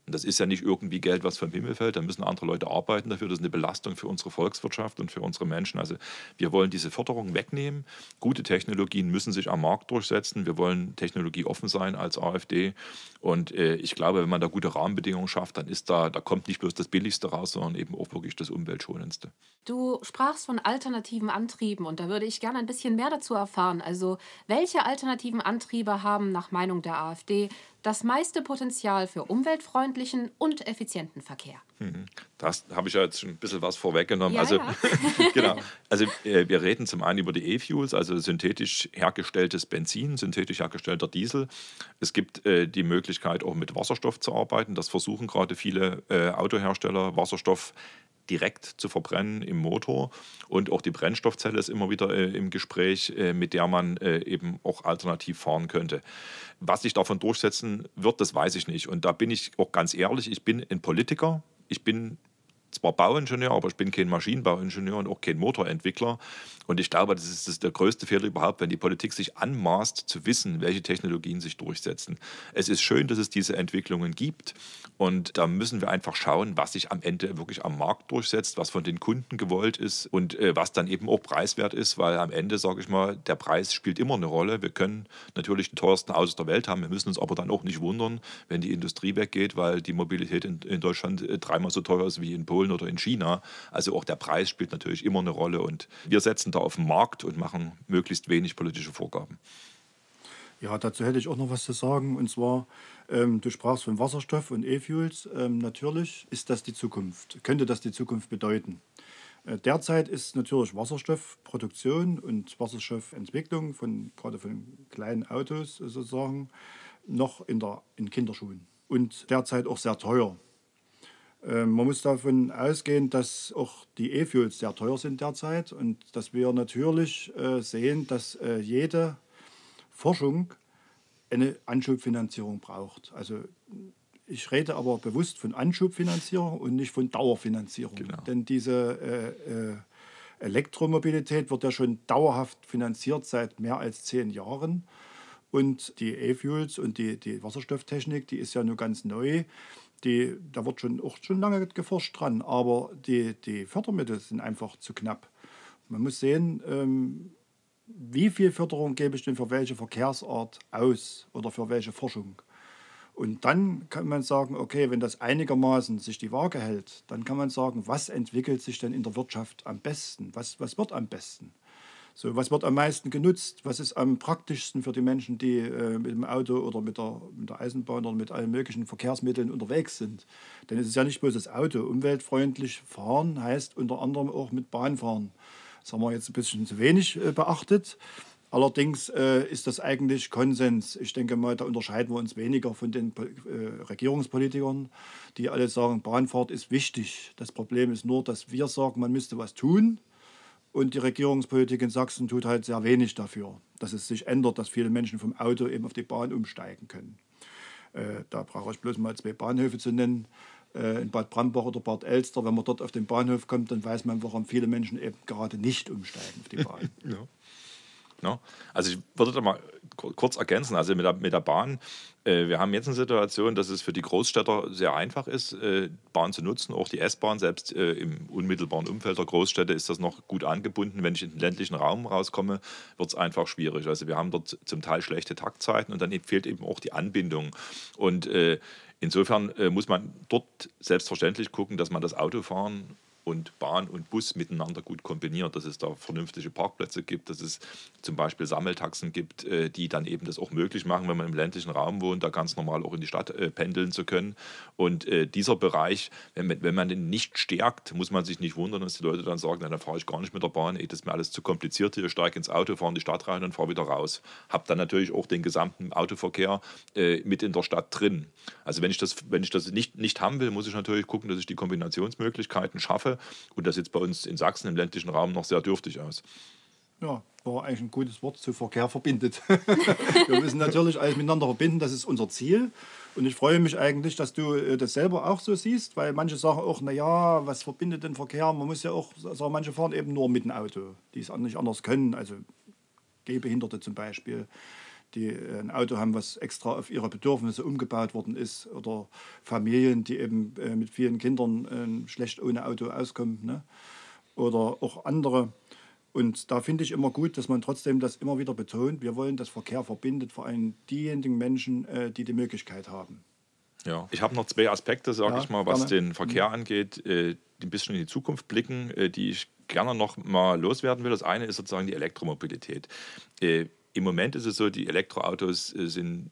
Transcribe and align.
Und 0.07 0.15
das 0.15 0.23
ist 0.23 0.39
ja 0.39 0.45
nicht 0.45 0.63
irgendwie 0.63 1.01
Geld, 1.01 1.25
was 1.25 1.37
vom 1.37 1.51
Himmel 1.51 1.75
fällt. 1.75 1.97
Da 1.97 2.01
müssen 2.01 2.23
andere 2.23 2.45
Leute 2.45 2.71
arbeiten 2.71 3.09
dafür. 3.09 3.27
Das 3.27 3.39
ist 3.39 3.41
eine 3.41 3.49
Belastung 3.49 3.97
für 3.97 4.07
unsere 4.07 4.31
Volkswirtschaft 4.31 5.01
und 5.01 5.11
für 5.11 5.19
unsere 5.19 5.45
Menschen. 5.45 5.79
Also 5.79 5.95
wir 6.37 6.53
wollen 6.53 6.71
diese 6.71 6.89
Förderung 6.89 7.33
wegnehmen. 7.33 7.85
Gute 8.21 8.41
Technologien 8.41 9.09
müssen 9.09 9.33
sich 9.33 9.49
am 9.49 9.61
Markt 9.61 9.91
durchsetzen. 9.91 10.45
Wir 10.45 10.57
wollen 10.57 10.95
technologieoffen 10.95 11.67
sein 11.67 11.95
als 11.95 12.17
AfD. 12.17 12.73
Und 13.19 13.51
äh, 13.51 13.75
ich 13.75 13.95
glaube, 13.95 14.21
wenn 14.21 14.29
man 14.29 14.39
da 14.39 14.47
gute 14.47 14.73
Rahmenbedingungen 14.73 15.27
schafft, 15.27 15.57
dann 15.57 15.67
ist 15.67 15.89
da, 15.89 16.09
da 16.09 16.21
kommt 16.21 16.47
nicht 16.47 16.61
bloß 16.61 16.73
das 16.73 16.87
Billigste 16.87 17.29
raus, 17.29 17.51
sondern 17.51 17.75
eben 17.75 17.93
auch 17.93 18.13
wirklich 18.13 18.37
das 18.37 18.49
Umweltschonendste. 18.49 19.31
Du 19.65 19.99
sprachst 20.03 20.45
von 20.45 20.59
alternativen 20.59 21.29
Antrieben 21.29 21.85
und 21.85 21.99
da 21.99 22.07
würde 22.07 22.25
ich 22.25 22.39
gerne 22.39 22.59
ein 22.59 22.65
bisschen 22.65 22.95
mehr 22.95 23.09
dazu 23.09 23.33
erfahren. 23.33 23.81
Also 23.81 24.17
welche 24.47 24.85
alternativen 24.85 25.41
Antriebe 25.41 26.03
haben 26.03 26.31
nach 26.31 26.51
Meinung 26.51 26.81
der 26.81 26.97
AfD 27.01 27.49
das 27.83 28.03
meiste 28.03 28.41
Potenzial 28.41 29.07
für 29.07 29.29
umweltfreundlichen 29.97 30.31
und 30.37 30.67
effizienten 30.67 31.21
Verkehr. 31.21 31.59
Mhm. 31.79 32.05
Das 32.37 32.65
habe 32.73 32.87
ich 32.87 32.95
ja 32.95 33.01
jetzt 33.01 33.19
schon 33.19 33.29
ein 33.29 33.37
bisschen 33.37 33.61
was 33.61 33.75
vorweggenommen. 33.75 34.35
Ja, 34.35 34.41
also, 34.41 34.55
ja. 34.55 34.75
genau. 35.33 35.57
also 35.89 36.05
äh, 36.23 36.47
wir 36.47 36.61
reden 36.61 36.87
zum 36.87 37.03
einen 37.03 37.19
über 37.19 37.33
die 37.33 37.53
E-Fuels, 37.53 37.93
also 37.93 38.17
synthetisch 38.17 38.89
hergestelltes 38.93 39.65
Benzin, 39.65 40.17
synthetisch 40.17 40.59
hergestellter 40.59 41.07
Diesel. 41.07 41.47
Es 41.99 42.13
gibt 42.13 42.45
äh, 42.45 42.67
die 42.67 42.83
Möglichkeit, 42.83 43.43
auch 43.43 43.53
mit 43.53 43.75
Wasserstoff 43.75 44.19
zu 44.19 44.33
arbeiten. 44.33 44.75
Das 44.75 44.89
versuchen 44.89 45.27
gerade 45.27 45.55
viele 45.55 46.03
äh, 46.09 46.29
Autohersteller, 46.29 47.15
Wasserstoff 47.15 47.73
direkt 48.29 48.65
zu 48.65 48.89
verbrennen 48.89 49.41
im 49.41 49.57
Motor. 49.57 50.11
Und 50.47 50.71
auch 50.71 50.81
die 50.81 50.91
Brennstoffzelle 50.91 51.57
ist 51.57 51.69
immer 51.69 51.89
wieder 51.89 52.09
äh, 52.09 52.35
im 52.35 52.49
Gespräch, 52.49 53.13
äh, 53.17 53.33
mit 53.33 53.53
der 53.53 53.67
man 53.67 53.97
äh, 53.97 54.19
eben 54.19 54.59
auch 54.63 54.83
alternativ 54.83 55.39
fahren 55.39 55.67
könnte. 55.67 56.01
Was 56.59 56.81
sich 56.81 56.93
davon 56.93 57.19
durchsetzen 57.19 57.87
wird, 57.95 58.21
das 58.21 58.33
weiß 58.33 58.55
ich 58.55 58.67
nicht. 58.67 58.87
Und 58.87 59.05
da 59.05 59.11
bin 59.11 59.31
ich 59.31 59.51
auch 59.57 59.71
ganz 59.71 59.93
ehrlich, 59.93 60.31
ich 60.31 60.43
bin 60.43 60.65
ein 60.69 60.81
Politiker. 60.81 61.43
Ich 61.67 61.83
bin 61.83 62.17
zwar 62.77 62.93
Bauingenieur, 62.93 63.51
aber 63.51 63.67
ich 63.67 63.75
bin 63.75 63.91
kein 63.91 64.09
Maschinenbauingenieur 64.09 64.97
und 64.97 65.07
auch 65.07 65.21
kein 65.21 65.37
Motorentwickler. 65.37 66.19
Und 66.67 66.79
ich 66.79 66.89
glaube, 66.89 67.15
das 67.15 67.25
ist 67.25 67.47
das 67.47 67.59
der 67.59 67.71
größte 67.71 68.05
Fehler 68.05 68.25
überhaupt, 68.25 68.61
wenn 68.61 68.69
die 68.69 68.77
Politik 68.77 69.13
sich 69.13 69.37
anmaßt 69.37 70.03
zu 70.07 70.25
wissen, 70.25 70.61
welche 70.61 70.81
Technologien 70.81 71.39
sich 71.39 71.57
durchsetzen. 71.57 72.19
Es 72.53 72.67
ist 72.69 72.81
schön, 72.81 73.07
dass 73.07 73.17
es 73.17 73.29
diese 73.29 73.55
Entwicklungen 73.55 74.13
gibt. 74.13 74.53
Und 74.97 75.37
da 75.37 75.47
müssen 75.47 75.79
wir 75.79 75.89
einfach 75.89 76.15
schauen, 76.15 76.57
was 76.57 76.73
sich 76.73 76.91
am 76.91 77.01
Ende 77.01 77.37
wirklich 77.37 77.63
am 77.63 77.77
Markt 77.77 78.11
durchsetzt, 78.11 78.57
was 78.57 78.69
von 78.69 78.83
den 78.83 78.99
Kunden 78.99 79.37
gewollt 79.37 79.77
ist 79.77 80.07
und 80.07 80.37
äh, 80.39 80.55
was 80.55 80.73
dann 80.73 80.87
eben 80.87 81.07
auch 81.07 81.21
preiswert 81.21 81.73
ist, 81.73 81.97
weil 81.97 82.17
am 82.17 82.31
Ende, 82.31 82.57
sage 82.57 82.81
ich 82.81 82.89
mal, 82.89 83.15
der 83.15 83.35
Preis 83.35 83.73
spielt 83.73 83.99
immer 83.99 84.15
eine 84.15 84.25
Rolle. 84.25 84.61
Wir 84.61 84.69
können 84.69 85.05
natürlich 85.35 85.69
die 85.69 85.75
teuersten 85.75 86.11
Autos 86.11 86.35
der 86.35 86.47
Welt 86.47 86.67
haben. 86.67 86.81
Wir 86.81 86.89
müssen 86.89 87.09
uns 87.09 87.19
aber 87.19 87.35
dann 87.35 87.51
auch 87.51 87.63
nicht 87.63 87.79
wundern, 87.79 88.19
wenn 88.49 88.59
die 88.59 88.73
Industrie 88.73 89.15
weggeht, 89.15 89.55
weil 89.55 89.81
die 89.81 89.93
Mobilität 89.93 90.43
in, 90.43 90.59
in 90.63 90.81
Deutschland 90.81 91.21
äh, 91.21 91.37
dreimal 91.37 91.71
so 91.71 91.81
teuer 91.81 92.07
ist 92.07 92.19
wie 92.19 92.33
in 92.33 92.45
Polen 92.45 92.66
oder 92.71 92.87
in 92.87 92.97
China. 92.97 93.41
Also 93.71 93.95
auch 93.95 94.03
der 94.03 94.15
Preis 94.15 94.49
spielt 94.49 94.71
natürlich 94.71 95.05
immer 95.05 95.19
eine 95.19 95.29
Rolle. 95.29 95.61
Und 95.61 95.87
wir 96.05 96.19
setzen 96.19 96.51
da 96.51 96.59
auf 96.59 96.75
den 96.75 96.87
Markt 96.87 97.23
und 97.23 97.37
machen 97.37 97.73
möglichst 97.87 98.29
wenig 98.29 98.55
politische 98.55 98.93
Vorgaben. 98.93 99.39
Ja, 100.59 100.77
dazu 100.77 101.05
hätte 101.05 101.19
ich 101.19 101.27
auch 101.27 101.35
noch 101.35 101.49
was 101.49 101.65
zu 101.65 101.73
sagen. 101.73 102.17
Und 102.17 102.29
zwar, 102.29 102.67
ähm, 103.09 103.41
du 103.41 103.49
sprachst 103.51 103.83
von 103.83 103.99
Wasserstoff 103.99 104.51
und 104.51 104.65
E-Fuels. 104.65 105.29
Ähm, 105.35 105.59
natürlich 105.59 106.27
ist 106.31 106.49
das 106.49 106.63
die 106.63 106.73
Zukunft, 106.73 107.43
könnte 107.43 107.65
das 107.65 107.81
die 107.81 107.91
Zukunft 107.91 108.29
bedeuten. 108.29 108.81
Äh, 109.45 109.57
derzeit 109.59 110.09
ist 110.09 110.35
natürlich 110.35 110.75
Wasserstoffproduktion 110.75 112.19
und 112.19 112.59
Wasserstoffentwicklung 112.59 113.73
von 113.73 114.11
gerade 114.15 114.39
von 114.39 114.65
kleinen 114.89 115.27
Autos 115.27 115.77
sozusagen 115.77 116.49
noch 117.05 117.47
in, 117.47 117.59
der, 117.59 117.81
in 117.95 118.09
Kinderschuhen 118.09 118.67
und 118.87 119.29
derzeit 119.29 119.67
auch 119.67 119.77
sehr 119.77 119.97
teuer. 119.97 120.35
Ähm, 121.45 121.71
man 121.71 121.85
muss 121.85 122.01
davon 122.01 122.51
ausgehen, 122.51 123.09
dass 123.09 123.53
auch 123.55 123.85
die 123.97 124.11
E-Fuels 124.11 124.59
sehr 124.59 124.73
teuer 124.73 124.97
sind 124.97 125.21
derzeit 125.21 125.71
und 125.71 125.97
dass 126.15 126.33
wir 126.33 126.51
natürlich 126.53 127.31
äh, 127.37 127.61
sehen, 127.61 128.07
dass 128.07 128.35
äh, 128.35 128.57
jede 128.57 129.17
Forschung 129.91 130.53
eine 131.29 131.55
Anschubfinanzierung 131.65 132.59
braucht. 132.59 133.11
Also 133.13 133.43
ich 134.27 134.51
rede 134.51 134.75
aber 134.75 134.97
bewusst 134.97 135.39
von 135.39 135.53
Anschubfinanzierung 135.53 136.59
und 136.59 136.75
nicht 136.75 136.91
von 136.91 137.09
Dauerfinanzierung. 137.09 137.95
Genau. 137.95 138.21
Denn 138.27 138.45
diese 138.45 139.35
äh, 139.47 139.71
äh, 139.71 139.77
Elektromobilität 140.39 141.49
wird 141.49 141.63
ja 141.63 141.71
schon 141.71 141.99
dauerhaft 142.07 142.57
finanziert 142.65 143.25
seit 143.25 143.59
mehr 143.59 143.77
als 143.77 144.03
zehn 144.03 144.29
Jahren. 144.29 144.83
Und 145.49 145.99
die 145.99 146.13
E-Fuels 146.13 146.77
und 146.77 146.97
die, 146.97 147.17
die 147.17 147.41
Wasserstofftechnik, 147.41 148.27
die 148.27 148.37
ist 148.37 148.53
ja 148.53 148.63
nur 148.63 148.75
ganz 148.75 149.05
neu. 149.05 149.45
Die, 150.07 150.37
da 150.53 150.65
wird 150.65 150.79
schon 150.79 151.01
auch 151.01 151.17
schon 151.21 151.41
lange 151.41 151.67
geforscht 151.67 152.17
dran, 152.17 152.41
aber 152.41 152.91
die, 153.05 153.33
die 153.33 153.65
Fördermittel 153.65 154.21
sind 154.21 154.39
einfach 154.39 154.77
zu 154.77 154.93
knapp. 154.93 155.29
Man 155.89 156.01
muss 156.01 156.21
sehen, 156.21 156.63
ähm, 156.65 157.31
wie 157.87 158.29
viel 158.29 158.53
Förderung 158.53 158.95
gebe 158.95 159.17
ich 159.17 159.23
denn 159.23 159.35
für 159.35 159.49
welche 159.49 159.75
Verkehrsart 159.75 160.59
aus 160.71 161.27
oder 161.33 161.51
für 161.51 161.67
welche 161.67 161.91
Forschung. 161.91 162.41
Und 163.15 163.43
dann 163.43 163.89
kann 163.89 164.07
man 164.07 164.21
sagen, 164.21 164.55
okay, 164.55 164.89
wenn 164.91 165.01
das 165.01 165.19
einigermaßen 165.19 165.99
sich 165.99 166.17
die 166.17 166.31
Waage 166.31 166.59
hält, 166.61 167.03
dann 167.07 167.25
kann 167.25 167.35
man 167.35 167.49
sagen, 167.49 167.85
was 167.85 168.07
entwickelt 168.07 168.61
sich 168.61 168.79
denn 168.79 168.93
in 168.93 169.03
der 169.03 169.17
Wirtschaft 169.17 169.67
am 169.67 169.79
besten? 169.79 170.31
Was, 170.35 170.57
was 170.61 170.77
wird 170.77 170.93
am 170.93 171.07
besten? 171.07 171.51
So, 172.19 172.35
was 172.35 172.49
wird 172.49 172.63
am 172.63 172.73
meisten 172.73 173.11
genutzt? 173.11 173.59
Was 173.63 173.79
ist 173.79 173.93
am 173.93 174.17
praktischsten 174.17 174.81
für 174.81 174.91
die 174.91 175.01
Menschen, 175.01 175.37
die 175.37 175.59
äh, 175.59 175.99
mit 175.99 176.09
dem 176.09 176.23
Auto 176.23 176.55
oder 176.55 176.81
mit 176.81 176.97
der, 176.97 177.21
mit 177.37 177.51
der 177.51 177.61
Eisenbahn 177.61 178.07
oder 178.07 178.15
mit 178.15 178.31
allen 178.31 178.49
möglichen 178.49 178.87
Verkehrsmitteln 178.87 179.51
unterwegs 179.51 179.99
sind? 179.99 180.25
Denn 180.67 180.79
es 180.79 180.87
ist 180.87 180.95
ja 180.95 181.03
nicht 181.03 181.21
bloß 181.21 181.35
das 181.35 181.47
Auto. 181.47 181.81
Umweltfreundlich 181.81 182.81
fahren 182.87 183.43
heißt 183.43 183.77
unter 183.77 184.01
anderem 184.01 184.31
auch 184.31 184.51
mit 184.51 184.71
Bahn 184.71 184.97
fahren. 184.97 185.29
Das 185.81 185.93
haben 185.93 186.01
wir 186.01 186.11
jetzt 186.11 186.27
ein 186.27 186.33
bisschen 186.33 186.65
zu 186.65 186.79
wenig 186.79 187.17
äh, 187.17 187.33
beachtet. 187.33 187.99
Allerdings 188.49 189.09
äh, 189.09 189.47
ist 189.47 189.67
das 189.67 189.79
eigentlich 189.79 190.31
Konsens. 190.31 190.95
Ich 190.95 191.13
denke 191.13 191.35
mal, 191.35 191.55
da 191.55 191.65
unterscheiden 191.65 192.15
wir 192.15 192.17
uns 192.17 192.35
weniger 192.35 192.73
von 192.73 192.91
den 192.91 193.13
äh, 193.15 193.83
Regierungspolitikern, 193.83 194.89
die 195.37 195.49
alle 195.51 195.67
sagen, 195.67 196.01
Bahnfahrt 196.01 196.49
ist 196.49 196.71
wichtig. 196.71 197.33
Das 197.35 197.51
Problem 197.51 197.91
ist 197.91 198.05
nur, 198.05 198.23
dass 198.23 198.49
wir 198.49 198.67
sagen, 198.67 199.01
man 199.01 199.11
müsste 199.11 199.37
was 199.37 199.53
tun. 199.53 199.99
Und 200.77 200.93
die 200.93 200.99
Regierungspolitik 200.99 201.81
in 201.81 201.89
Sachsen 201.89 202.27
tut 202.27 202.45
halt 202.45 202.63
sehr 202.63 202.83
wenig 202.83 203.15
dafür, 203.15 203.59
dass 203.79 203.93
es 203.93 204.07
sich 204.07 204.27
ändert, 204.27 204.59
dass 204.59 204.69
viele 204.69 204.91
Menschen 204.91 205.17
vom 205.17 205.35
Auto 205.35 205.67
eben 205.67 205.85
auf 205.85 205.93
die 205.93 206.03
Bahn 206.03 206.31
umsteigen 206.31 206.87
können. 206.87 207.17
Äh, 207.93 208.25
da 208.29 208.43
brauche 208.43 208.73
ich 208.73 208.79
bloß 208.79 208.99
mal 208.99 209.15
zwei 209.15 209.33
Bahnhöfe 209.33 209.79
zu 209.79 209.91
nennen 209.91 210.27
äh, 210.75 211.01
in 211.01 211.09
Bad 211.09 211.31
Brambach 211.31 211.63
oder 211.63 211.79
Bad 211.79 212.03
Elster. 212.03 212.45
Wenn 212.45 212.53
man 212.53 212.63
dort 212.63 212.83
auf 212.83 212.91
den 212.91 213.07
Bahnhof 213.07 213.47
kommt, 213.47 213.71
dann 213.71 213.83
weiß 213.83 214.05
man, 214.05 214.21
warum 214.21 214.45
viele 214.45 214.67
Menschen 214.67 215.01
eben 215.01 215.17
gerade 215.25 215.57
nicht 215.57 215.89
umsteigen 215.89 216.41
auf 216.41 216.49
die 216.49 216.57
Bahn. 216.57 216.91
ja. 217.03 217.27
Ja, 218.23 218.39
also 218.73 218.91
ich 218.91 218.97
würde 219.15 219.31
da 219.31 219.41
mal 219.41 219.59
kurz 219.95 220.37
ergänzen, 220.37 220.75
also 220.75 220.95
mit 220.95 221.05
der, 221.05 221.13
mit 221.13 221.33
der 221.33 221.39
Bahn, 221.39 221.79
äh, 222.23 222.47
wir 222.47 222.59
haben 222.59 222.73
jetzt 222.73 222.87
eine 222.87 222.95
Situation, 222.95 223.55
dass 223.55 223.69
es 223.69 223.81
für 223.81 223.93
die 223.93 224.01
Großstädter 224.01 224.67
sehr 224.71 224.95
einfach 224.95 225.27
ist, 225.27 225.53
äh, 225.53 225.89
Bahn 226.13 226.33
zu 226.33 226.43
nutzen, 226.43 226.73
auch 226.73 226.89
die 226.89 226.99
S-Bahn, 226.99 227.39
selbst 227.39 227.73
äh, 227.75 227.93
im 227.93 228.27
unmittelbaren 228.29 228.87
Umfeld 228.87 229.17
der 229.17 229.25
Großstädte 229.25 229.73
ist 229.73 229.89
das 229.89 229.99
noch 229.99 230.27
gut 230.27 230.43
angebunden. 230.43 231.03
Wenn 231.03 231.15
ich 231.15 231.23
in 231.23 231.31
den 231.31 231.39
ländlichen 231.39 231.75
Raum 231.75 232.05
rauskomme, 232.05 232.59
wird 232.97 233.09
es 233.09 233.15
einfach 233.15 233.47
schwierig. 233.47 233.87
Also 233.87 234.07
wir 234.07 234.17
haben 234.17 234.31
dort 234.31 234.57
zum 234.65 234.81
Teil 234.81 235.01
schlechte 235.01 235.35
Taktzeiten 235.35 235.93
und 235.93 236.01
dann 236.01 236.11
fehlt 236.21 236.45
eben 236.47 236.65
auch 236.65 236.79
die 236.79 236.93
Anbindung. 236.93 237.55
Und 237.97 238.27
äh, 238.27 238.59
Insofern 238.99 239.49
äh, 239.57 239.69
muss 239.69 239.87
man 239.87 240.11
dort 240.27 240.69
selbstverständlich 240.79 241.51
gucken, 241.51 241.77
dass 241.77 241.91
man 241.91 242.01
das 242.01 242.15
Autofahren 242.15 242.97
und 243.27 243.59
Bahn 243.59 243.89
und 243.89 244.09
Bus 244.09 244.35
miteinander 244.35 244.81
gut 244.81 245.03
kombiniert, 245.03 245.53
dass 245.57 245.65
es 245.65 245.77
da 245.77 245.93
vernünftige 245.95 246.49
Parkplätze 246.49 247.03
gibt, 247.03 247.29
dass 247.29 247.41
es 247.41 247.59
zum 248.01 248.15
Beispiel 248.15 248.45
Sammeltaxen 248.45 249.11
gibt, 249.11 249.43
äh, 249.43 249.69
die 249.69 249.89
dann 249.89 250.05
eben 250.05 250.25
das 250.25 250.39
auch 250.39 250.51
möglich 250.51 250.85
machen, 250.85 251.09
wenn 251.09 251.17
man 251.17 251.27
im 251.27 251.33
ländlichen 251.33 251.69
Raum 251.71 251.99
wohnt, 251.99 252.23
da 252.23 252.29
ganz 252.29 252.55
normal 252.55 252.83
auch 252.83 252.93
in 252.93 253.01
die 253.01 253.07
Stadt 253.07 253.31
äh, 253.31 253.51
pendeln 253.51 253.91
zu 253.91 254.05
können. 254.05 254.37
Und 254.77 255.05
äh, 255.09 255.27
dieser 255.27 255.57
Bereich, 255.57 256.09
wenn, 256.35 256.73
man 256.73 256.87
den 256.87 257.09
nicht 257.09 257.37
stärkt, 257.37 257.93
muss 257.93 258.11
man 258.11 258.23
sich 258.23 258.39
nicht 258.39 258.55
wundern, 258.55 258.79
dass 258.79 258.93
die 258.93 259.03
Leute 259.03 259.23
dann 259.23 259.37
sagen, 259.37 259.59
dann 259.59 259.77
fahre 259.77 259.97
ich 259.97 260.05
gar 260.05 260.21
nicht 260.21 260.33
mit 260.33 260.41
der 260.41 260.47
Bahn, 260.47 260.75
das 260.75 260.99
ist 260.99 261.05
mir 261.05 261.11
alles 261.11 261.29
zu 261.29 261.41
kompliziert 261.41 261.95
hier, 261.95 262.05
ich 262.05 262.11
steige 262.13 262.37
ins 262.37 262.49
Auto, 262.49 262.77
fahre 262.77 262.91
in 262.91 262.95
die 262.95 263.01
Stadt 263.01 263.27
rein 263.27 263.43
und 263.43 263.51
fahre 263.51 263.67
wieder 263.67 263.83
raus. 263.83 264.21
Habe 264.47 264.63
dann 264.67 264.77
natürlich 264.77 265.11
auch 265.11 265.25
den 265.25 265.43
gesamten 265.43 265.91
Autoverkehr 265.91 266.61
mit 266.95 267.43
in 267.43 267.51
der 267.51 267.63
Stadt 267.63 267.87
drin. 267.89 268.27
Also 268.63 268.81
wenn 268.81 268.91
ich 268.91 268.97
das, 268.97 269.17
wenn 269.29 269.43
ich 269.43 269.49
das 269.49 269.71
nicht, 269.71 269.97
nicht 269.97 270.21
haben 270.21 270.39
will, 270.39 270.51
muss 270.51 270.67
ich 270.67 270.73
natürlich 270.73 271.07
gucken, 271.07 271.29
dass 271.29 271.39
ich 271.39 271.45
die 271.45 271.55
Kombinationsmöglichkeiten 271.55 272.79
schaffe 272.79 273.16
und 273.55 273.67
das 273.67 273.75
sieht 273.75 273.91
bei 273.91 273.99
uns 273.99 274.25
in 274.25 274.37
Sachsen 274.37 274.67
im 274.67 274.75
ländlichen 274.75 275.09
Raum 275.09 275.33
noch 275.33 275.45
sehr 275.45 275.61
dürftig 275.61 275.99
aus. 275.99 276.23
Ja, 277.01 277.21
war 277.43 277.65
eigentlich 277.65 277.81
ein 277.81 277.91
gutes 277.91 278.21
Wort 278.21 278.37
zu 278.37 278.53
Verkehr 278.53 278.89
verbindet. 278.89 279.41
wir 280.27 280.39
müssen 280.41 280.57
natürlich 280.57 280.99
alles 280.99 281.15
miteinander 281.15 281.45
verbinden, 281.45 281.79
das 281.79 281.91
ist 281.91 282.05
unser 282.05 282.27
Ziel. 282.29 282.71
Und 283.15 283.25
ich 283.25 283.35
freue 283.35 283.59
mich 283.59 283.77
eigentlich, 283.77 284.15
dass 284.15 284.33
du 284.33 284.53
äh, 284.53 284.77
das 284.77 284.93
selber 284.93 285.29
auch 285.29 285.39
so 285.39 285.55
siehst, 285.55 285.95
weil 285.95 286.13
manche 286.13 286.37
sagen 286.37 286.59
auch, 286.59 286.81
naja, 286.81 287.45
was 287.45 287.63
verbindet 287.63 288.03
den 288.03 288.15
Verkehr? 288.15 288.51
Man 288.53 288.67
muss 288.67 288.83
ja 288.83 288.91
auch 288.91 289.11
sagen, 289.15 289.51
manche 289.51 289.73
fahren 289.73 289.93
eben 289.93 290.13
nur 290.13 290.29
mit 290.29 290.43
dem 290.43 290.51
Auto, 290.51 290.95
die 291.13 291.19
es 291.21 291.29
nicht 291.37 291.57
anders 291.57 291.83
können, 291.83 292.13
also 292.13 292.35
Gehbehinderte 293.25 293.79
zum 293.79 293.93
Beispiel. 293.93 294.47
Die 295.15 295.29
ein 295.29 295.71
Auto 295.71 295.97
haben, 295.97 296.13
was 296.13 296.37
extra 296.37 296.73
auf 296.73 296.89
ihre 296.89 297.09
Bedürfnisse 297.09 297.63
umgebaut 297.63 298.13
worden 298.13 298.35
ist. 298.35 298.67
Oder 298.67 299.07
Familien, 299.43 300.03
die 300.03 300.17
eben 300.19 300.53
äh, 300.57 300.75
mit 300.75 300.89
vielen 300.89 301.17
Kindern 301.17 302.05
äh, 302.05 302.07
schlecht 302.07 302.41
ohne 302.41 302.65
Auto 302.65 302.89
auskommen. 302.89 303.39
Ne? 303.43 303.63
Oder 304.35 304.77
auch 304.81 305.05
andere. 305.05 305.53
Und 306.13 306.51
da 306.51 306.61
finde 306.61 306.83
ich 306.83 306.91
immer 306.91 307.11
gut, 307.11 307.37
dass 307.37 307.47
man 307.47 307.61
trotzdem 307.61 307.99
das 307.99 308.15
immer 308.15 308.37
wieder 308.37 308.53
betont. 308.53 309.01
Wir 309.01 309.15
wollen, 309.15 309.37
dass 309.37 309.49
Verkehr 309.49 309.83
verbindet, 309.83 310.31
vor 310.31 310.45
allem 310.45 310.73
diejenigen 310.89 311.37
Menschen, 311.37 311.85
äh, 311.85 312.11
die 312.11 312.23
die 312.23 312.33
Möglichkeit 312.33 312.89
haben. 312.89 313.23
Ja, 313.85 314.07
ich 314.11 314.21
habe 314.21 314.35
noch 314.35 314.45
zwei 314.45 314.69
Aspekte, 314.69 315.13
sage 315.13 315.35
ja, 315.35 315.43
ich 315.43 315.49
mal, 315.49 315.65
was 315.65 315.87
gerne. 315.87 316.07
den 316.07 316.13
Verkehr 316.13 316.47
mhm. 316.47 316.53
angeht, 316.55 317.05
äh, 317.05 317.35
die 317.61 317.67
ein 317.67 317.69
bisschen 317.69 317.95
in 317.95 318.01
die 318.01 318.07
Zukunft 318.07 318.47
blicken, 318.47 318.91
äh, 318.91 319.09
die 319.09 319.29
ich 319.29 319.47
gerne 319.67 319.95
noch 319.95 320.17
mal 320.17 320.59
loswerden 320.59 321.03
will. 321.03 321.11
Das 321.11 321.23
eine 321.23 321.45
ist 321.45 321.55
sozusagen 321.55 321.87
die 321.87 321.93
Elektromobilität. 321.93 322.87
Äh, 323.41 323.65
Im 323.97 324.03
Moment 324.03 324.35
ist 324.35 324.45
es 324.45 324.57
so, 324.57 324.69
die 324.69 324.87
Elektroautos 324.87 325.75
äh, 325.75 325.87
sind 325.87 326.29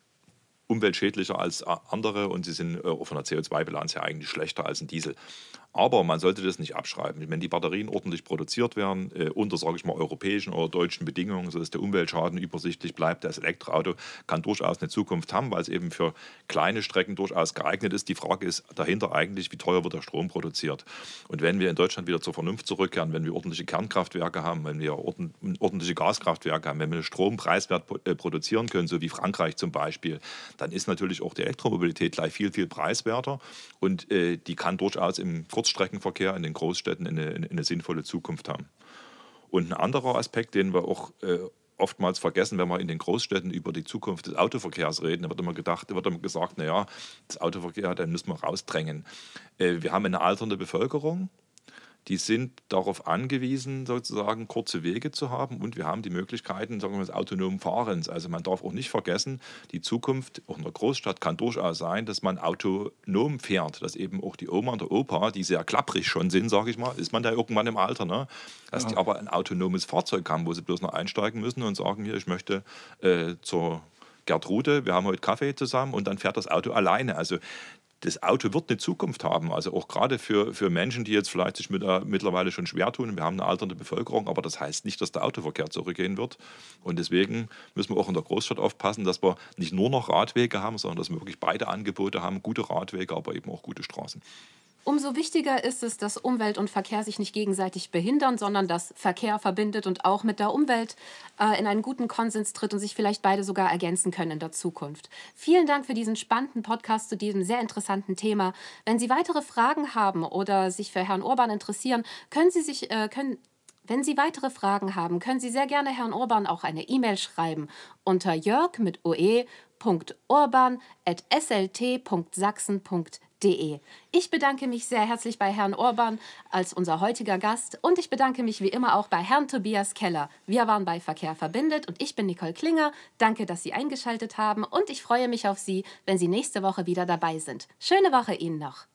umweltschädlicher 0.67 1.39
als 1.39 1.63
andere 1.63 2.29
und 2.29 2.45
sie 2.45 2.53
sind 2.53 2.75
äh, 2.77 2.81
von 3.03 3.17
der 3.17 3.25
CO2-Bilanz 3.25 3.95
her 3.95 4.03
eigentlich 4.03 4.29
schlechter 4.29 4.67
als 4.67 4.81
ein 4.81 4.87
Diesel. 4.87 5.15
Aber 5.75 6.05
man 6.05 6.21
sollte 6.21 6.41
das 6.41 6.57
nicht 6.57 6.73
abschreiben. 6.73 7.29
Wenn 7.29 7.41
die 7.41 7.49
Batterien 7.49 7.89
ordentlich 7.89 8.23
produziert 8.23 8.77
werden, 8.77 9.11
äh, 9.13 9.29
unter, 9.29 9.57
sage 9.57 9.75
ich 9.75 9.83
mal, 9.83 9.91
europäischen 9.91 10.53
oder 10.53 10.69
deutschen 10.69 11.03
Bedingungen, 11.03 11.51
sodass 11.51 11.69
der 11.69 11.81
Umweltschaden 11.81 12.39
übersichtlich 12.39 12.95
bleibt, 12.95 13.25
das 13.25 13.39
Elektroauto 13.39 13.95
kann 14.25 14.41
durchaus 14.41 14.79
eine 14.79 14.87
Zukunft 14.87 15.33
haben, 15.33 15.51
weil 15.51 15.59
es 15.59 15.67
eben 15.67 15.91
für 15.91 16.13
kleine 16.47 16.81
Strecken 16.81 17.17
durchaus 17.17 17.53
geeignet 17.53 17.91
ist. 17.91 18.07
Die 18.07 18.15
Frage 18.15 18.47
ist 18.47 18.63
dahinter 18.73 19.13
eigentlich, 19.13 19.51
wie 19.51 19.57
teuer 19.57 19.83
wird 19.83 19.95
der 19.95 20.01
Strom 20.01 20.29
produziert? 20.29 20.85
Und 21.27 21.41
wenn 21.41 21.59
wir 21.59 21.69
in 21.69 21.75
Deutschland 21.75 22.07
wieder 22.07 22.21
zur 22.21 22.33
Vernunft 22.33 22.67
zurückkehren, 22.67 23.11
wenn 23.11 23.25
wir 23.25 23.35
ordentliche 23.35 23.65
Kernkraftwerke 23.65 24.43
haben, 24.43 24.63
wenn 24.63 24.79
wir 24.79 24.97
ordentliche 24.97 25.93
Gaskraftwerke 25.93 26.69
haben, 26.69 26.79
wenn 26.79 26.93
wir 26.93 27.03
Strom 27.03 27.35
preiswert 27.35 27.83
äh, 28.05 28.15
produzieren 28.15 28.69
können, 28.69 28.87
so 28.87 29.01
wie 29.01 29.09
Frankreich 29.09 29.57
zum 29.57 29.73
Beispiel, 29.73 30.21
dann 30.55 30.71
ist 30.71 30.87
natürlich 30.87 31.21
auch 31.21 31.33
die 31.33 31.41
Elektromobilität 31.41 32.13
gleich 32.13 32.31
viel, 32.31 32.53
viel 32.53 32.67
preiswerter 32.67 33.41
und 33.81 34.09
äh, 34.09 34.37
die 34.37 34.55
kann 34.55 34.77
durchaus 34.77 35.19
im 35.19 35.45
Kurz 35.49 35.64
Kurzstreckenverkehr 35.65 36.35
in 36.35 36.43
den 36.43 36.53
Großstädten 36.53 37.07
eine, 37.07 37.47
eine 37.49 37.63
sinnvolle 37.63 38.03
Zukunft 38.03 38.49
haben. 38.49 38.69
Und 39.49 39.71
ein 39.71 39.73
anderer 39.73 40.15
Aspekt, 40.15 40.53
den 40.53 40.73
wir 40.73 40.85
auch 40.85 41.11
äh, 41.23 41.39
oftmals 41.77 42.19
vergessen, 42.19 42.57
wenn 42.57 42.67
wir 42.67 42.79
in 42.79 42.87
den 42.87 42.99
Großstädten 42.99 43.49
über 43.51 43.73
die 43.73 43.83
Zukunft 43.83 44.27
des 44.27 44.35
Autoverkehrs 44.35 45.01
reden, 45.01 45.23
da 45.23 45.29
wird 45.29 45.39
immer 45.39 45.53
gedacht, 45.53 45.93
wird 45.93 46.05
immer 46.05 46.19
gesagt, 46.19 46.57
naja, 46.57 46.85
das 47.27 47.41
Autoverkehr, 47.41 47.95
den 47.95 48.11
müssen 48.11 48.27
wir 48.27 48.35
rausdrängen. 48.35 49.05
Äh, 49.57 49.77
wir 49.79 49.91
haben 49.91 50.05
eine 50.05 50.21
alternde 50.21 50.55
Bevölkerung, 50.55 51.29
die 52.07 52.17
sind 52.17 52.61
darauf 52.69 53.07
angewiesen, 53.07 53.85
sozusagen 53.85 54.47
kurze 54.47 54.83
Wege 54.83 55.11
zu 55.11 55.29
haben 55.29 55.57
und 55.57 55.75
wir 55.75 55.85
haben 55.85 56.01
die 56.01 56.09
Möglichkeiten 56.09 56.79
sagen 56.79 56.93
wir, 56.93 56.99
des 56.99 57.11
autonomen 57.11 57.59
Fahrens. 57.59 58.09
Also 58.09 58.29
man 58.29 58.43
darf 58.43 58.63
auch 58.63 58.71
nicht 58.71 58.89
vergessen, 58.89 59.41
die 59.71 59.81
Zukunft 59.81 60.43
auch 60.47 60.57
in 60.57 60.63
der 60.63 60.71
Großstadt 60.71 61.19
kann 61.19 61.37
durchaus 61.37 61.79
sein, 61.79 62.05
dass 62.05 62.21
man 62.21 62.37
autonom 62.37 63.39
fährt, 63.39 63.81
dass 63.81 63.95
eben 63.95 64.23
auch 64.23 64.35
die 64.35 64.49
Oma 64.49 64.73
und 64.73 64.81
der 64.81 64.91
Opa, 64.91 65.31
die 65.31 65.43
sehr 65.43 65.63
klapprig 65.63 66.07
schon 66.07 66.29
sind, 66.29 66.49
sage 66.49 66.69
ich 66.69 66.77
mal, 66.77 66.93
ist 66.97 67.11
man 67.11 67.23
da 67.23 67.31
irgendwann 67.31 67.67
im 67.67 67.77
Alter, 67.77 68.05
ne? 68.05 68.27
dass 68.69 68.83
ja. 68.83 68.89
die 68.89 68.97
aber 68.97 69.17
ein 69.17 69.27
autonomes 69.27 69.85
Fahrzeug 69.85 70.29
haben, 70.29 70.45
wo 70.45 70.53
sie 70.53 70.61
bloß 70.61 70.81
noch 70.81 70.93
einsteigen 70.93 71.41
müssen 71.41 71.63
und 71.63 71.75
sagen, 71.75 72.05
hier, 72.05 72.15
ich 72.15 72.27
möchte 72.27 72.63
äh, 73.01 73.35
zur 73.41 73.81
Gertrude, 74.25 74.85
wir 74.85 74.93
haben 74.93 75.05
heute 75.05 75.19
Kaffee 75.19 75.55
zusammen 75.55 75.93
und 75.93 76.07
dann 76.07 76.17
fährt 76.17 76.37
das 76.37 76.47
Auto 76.47 76.71
alleine. 76.71 77.15
Also 77.15 77.37
das 78.05 78.21
Auto 78.21 78.53
wird 78.53 78.69
eine 78.69 78.77
Zukunft 78.77 79.23
haben. 79.23 79.51
Also 79.51 79.73
auch 79.73 79.87
gerade 79.87 80.19
für, 80.19 80.53
für 80.53 80.69
Menschen, 80.69 81.03
die 81.05 81.11
jetzt 81.11 81.29
vielleicht 81.29 81.57
sich 81.57 81.71
mit, 81.71 81.81
äh, 81.81 82.01
mittlerweile 82.05 82.51
schon 82.51 82.67
schwer 82.67 82.91
tun. 82.91 83.17
Wir 83.17 83.23
haben 83.23 83.39
eine 83.39 83.49
alternde 83.49 83.73
Bevölkerung, 83.73 84.27
aber 84.27 84.43
das 84.43 84.59
heißt 84.59 84.85
nicht, 84.85 85.01
dass 85.01 85.11
der 85.11 85.23
Autoverkehr 85.23 85.71
zurückgehen 85.71 86.15
wird. 86.15 86.37
Und 86.83 86.99
deswegen 86.99 87.49
müssen 87.73 87.95
wir 87.95 87.99
auch 87.99 88.07
in 88.07 88.13
der 88.13 88.23
Großstadt 88.23 88.59
aufpassen, 88.59 89.05
dass 89.05 89.23
wir 89.23 89.35
nicht 89.57 89.73
nur 89.73 89.89
noch 89.89 90.09
Radwege 90.09 90.61
haben, 90.61 90.77
sondern 90.77 90.97
dass 90.97 91.09
wir 91.09 91.19
wirklich 91.19 91.39
beide 91.39 91.67
Angebote 91.67 92.21
haben. 92.21 92.43
Gute 92.43 92.69
Radwege, 92.69 93.15
aber 93.15 93.35
eben 93.35 93.49
auch 93.49 93.63
gute 93.63 93.81
Straßen. 93.81 94.21
Umso 94.87 95.15
wichtiger 95.15 95.63
ist 95.63 95.81
es, 95.81 95.97
dass 95.97 96.15
Umwelt 96.15 96.59
und 96.59 96.69
Verkehr 96.69 97.03
sich 97.03 97.17
nicht 97.17 97.33
gegenseitig 97.33 97.89
behindern, 97.89 98.37
sondern 98.37 98.67
dass 98.67 98.93
Verkehr 98.95 99.39
verbindet 99.39 99.87
und 99.87 100.05
auch 100.05 100.23
mit 100.23 100.39
der 100.39 100.53
Umwelt 100.53 100.95
äh, 101.39 101.59
in 101.59 101.65
einen 101.65 101.81
guten 101.81 102.07
Konsens 102.07 102.53
tritt 102.53 102.71
und 102.71 102.79
sich 102.79 102.93
vielleicht 102.93 103.23
beide 103.23 103.43
sogar 103.43 103.71
ergänzen 103.71 104.11
können 104.11 104.29
in 104.29 104.39
der 104.39 104.51
Zukunft. 104.51 105.09
Vielen 105.33 105.65
Dank 105.65 105.87
für 105.87 105.95
diesen 105.95 106.15
spannenden 106.15 106.61
Podcast 106.61 107.09
zu 107.09 107.17
diesem 107.17 107.43
sehr 107.43 107.61
interessanten 107.61 108.15
Thema. 108.15 108.53
Wenn 108.85 108.99
Sie 108.99 109.09
weitere 109.09 109.41
Fragen 109.41 109.95
haben 109.95 110.23
oder 110.23 110.69
sich 110.69 110.91
für 110.91 110.99
Herrn 110.99 111.23
Urban 111.23 111.49
interessieren, 111.49 112.03
können 112.29 112.51
Sie 112.51 112.61
sich 112.61 112.91
äh, 112.91 113.09
können 113.09 113.39
wenn 113.87 114.03
Sie 114.03 114.17
weitere 114.17 114.49
Fragen 114.49 114.95
haben, 114.95 115.19
können 115.19 115.39
Sie 115.39 115.51
sehr 115.51 115.67
gerne 115.67 115.91
Herrn 115.91 116.11
Urban 116.13 116.47
auch 116.47 116.63
eine 116.63 116.89
E-Mail 116.89 117.17
schreiben 117.17 117.67
unter 118.03 118.33
jörg 118.33 118.79
mit 118.79 118.99
oe.urban.slt.sachsen.de 119.03 119.45
www.ftf.de. 123.45 123.79
Ich 124.11 124.31
bedanke 124.31 124.67
mich 124.67 124.85
sehr 124.87 125.07
herzlich 125.07 125.37
bei 125.37 125.51
Herrn 125.51 125.73
Orban 125.73 126.19
als 126.49 126.73
unser 126.73 126.99
heutiger 126.99 127.37
Gast 127.37 127.77
und 127.81 127.99
ich 127.99 128.09
bedanke 128.09 128.43
mich 128.43 128.61
wie 128.61 128.69
immer 128.69 128.95
auch 128.95 129.07
bei 129.07 129.17
Herrn 129.17 129.47
Tobias 129.47 129.93
Keller. 129.93 130.29
Wir 130.47 130.67
waren 130.67 130.85
bei 130.85 130.99
Verkehr 130.99 131.35
verbindet 131.35 131.87
und 131.87 132.01
ich 132.01 132.15
bin 132.15 132.25
Nicole 132.25 132.53
Klinger. 132.53 132.91
Danke, 133.17 133.45
dass 133.45 133.61
Sie 133.63 133.73
eingeschaltet 133.73 134.37
haben 134.37 134.63
und 134.63 134.89
ich 134.89 135.03
freue 135.03 135.27
mich 135.27 135.47
auf 135.47 135.59
Sie, 135.59 135.83
wenn 136.05 136.17
Sie 136.17 136.27
nächste 136.27 136.63
Woche 136.63 136.85
wieder 136.85 137.05
dabei 137.05 137.39
sind. 137.39 137.67
Schöne 137.79 138.11
Woche 138.11 138.33
Ihnen 138.33 138.57
noch. 138.57 138.87